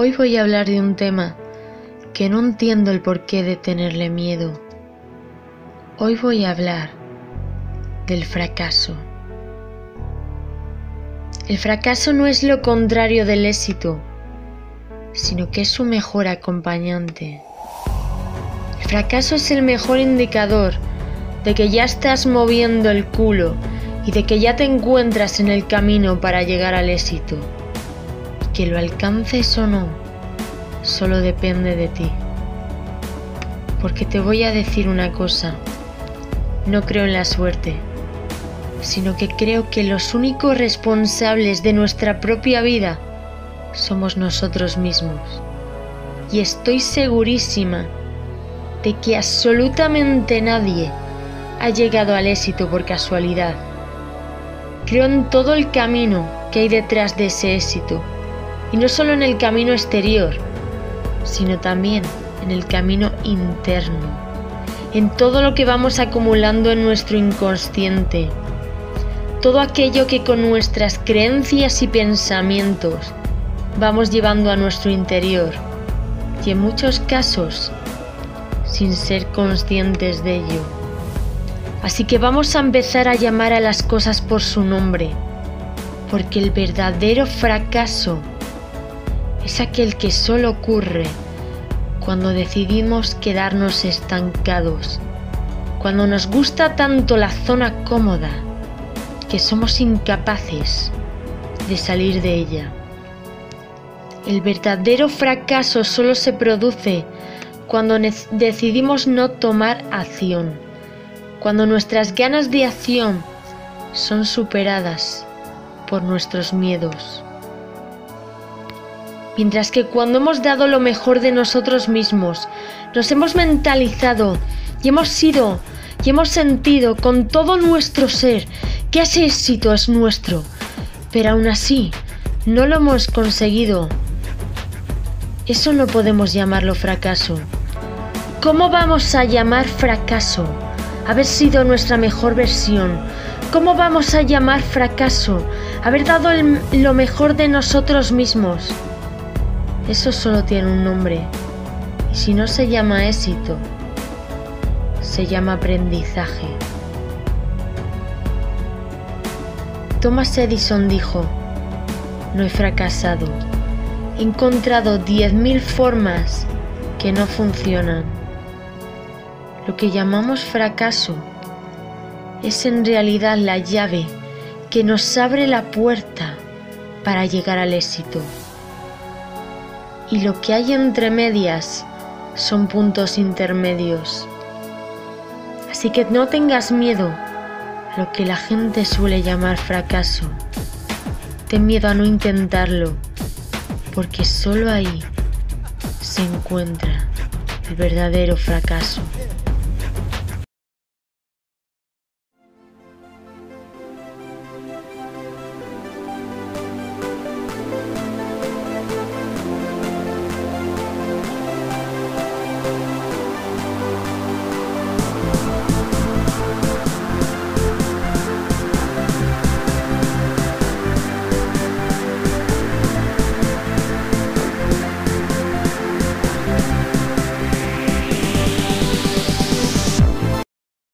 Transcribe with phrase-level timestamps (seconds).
[0.00, 1.36] Hoy voy a hablar de un tema
[2.14, 4.62] que no entiendo el porqué de tenerle miedo.
[5.98, 6.90] Hoy voy a hablar
[8.06, 8.94] del fracaso.
[11.48, 14.00] El fracaso no es lo contrario del éxito,
[15.14, 17.42] sino que es su mejor acompañante.
[18.80, 20.74] El fracaso es el mejor indicador
[21.42, 23.56] de que ya estás moviendo el culo
[24.06, 27.36] y de que ya te encuentras en el camino para llegar al éxito.
[28.58, 29.86] Que lo alcances o no,
[30.82, 32.10] solo depende de ti.
[33.80, 35.54] Porque te voy a decir una cosa,
[36.66, 37.76] no creo en la suerte,
[38.80, 42.98] sino que creo que los únicos responsables de nuestra propia vida
[43.74, 45.20] somos nosotros mismos.
[46.32, 47.86] Y estoy segurísima
[48.82, 50.90] de que absolutamente nadie
[51.60, 53.54] ha llegado al éxito por casualidad.
[54.84, 58.02] Creo en todo el camino que hay detrás de ese éxito
[58.72, 60.34] y no solo en el camino exterior,
[61.24, 62.02] sino también
[62.42, 64.06] en el camino interno,
[64.94, 68.28] en todo lo que vamos acumulando en nuestro inconsciente,
[69.42, 73.12] todo aquello que con nuestras creencias y pensamientos
[73.78, 75.52] vamos llevando a nuestro interior.
[76.44, 77.70] Y en muchos casos
[78.64, 80.62] sin ser conscientes de ello.
[81.82, 85.10] Así que vamos a empezar a llamar a las cosas por su nombre,
[86.10, 88.18] porque el verdadero fracaso
[89.44, 91.04] es aquel que solo ocurre
[92.00, 95.00] cuando decidimos quedarnos estancados,
[95.80, 98.30] cuando nos gusta tanto la zona cómoda
[99.28, 100.90] que somos incapaces
[101.68, 102.72] de salir de ella.
[104.26, 107.04] El verdadero fracaso solo se produce
[107.66, 107.98] cuando
[108.32, 110.58] decidimos no tomar acción,
[111.40, 113.22] cuando nuestras ganas de acción
[113.92, 115.26] son superadas
[115.88, 117.22] por nuestros miedos.
[119.38, 122.48] Mientras que cuando hemos dado lo mejor de nosotros mismos,
[122.92, 124.36] nos hemos mentalizado
[124.82, 125.60] y hemos sido
[126.02, 128.48] y hemos sentido con todo nuestro ser
[128.90, 130.42] que ese éxito es nuestro,
[131.12, 131.92] pero aún así
[132.46, 133.88] no lo hemos conseguido.
[135.46, 137.38] Eso no podemos llamarlo fracaso.
[138.42, 140.46] ¿Cómo vamos a llamar fracaso
[141.06, 142.98] haber sido nuestra mejor versión?
[143.52, 145.46] ¿Cómo vamos a llamar fracaso
[145.84, 146.30] haber dado
[146.72, 148.74] lo mejor de nosotros mismos?
[149.88, 151.26] Eso solo tiene un nombre.
[152.12, 153.56] Y si no se llama éxito,
[155.00, 156.46] se llama aprendizaje.
[160.02, 161.24] Thomas Edison dijo,
[162.34, 163.26] no he fracasado,
[164.18, 166.46] he encontrado 10.000 formas
[166.98, 168.04] que no funcionan.
[169.66, 171.16] Lo que llamamos fracaso
[172.42, 174.06] es en realidad la llave
[174.68, 176.34] que nos abre la puerta
[177.04, 178.20] para llegar al éxito
[180.10, 181.84] y lo que hay entre medias
[182.34, 184.26] son puntos intermedios.
[185.70, 190.28] Así que no tengas miedo a lo que la gente suele llamar fracaso.
[191.48, 192.94] Ten miedo a no intentarlo,
[193.94, 195.02] porque solo ahí
[196.00, 197.06] se encuentra
[197.68, 199.02] el verdadero fracaso.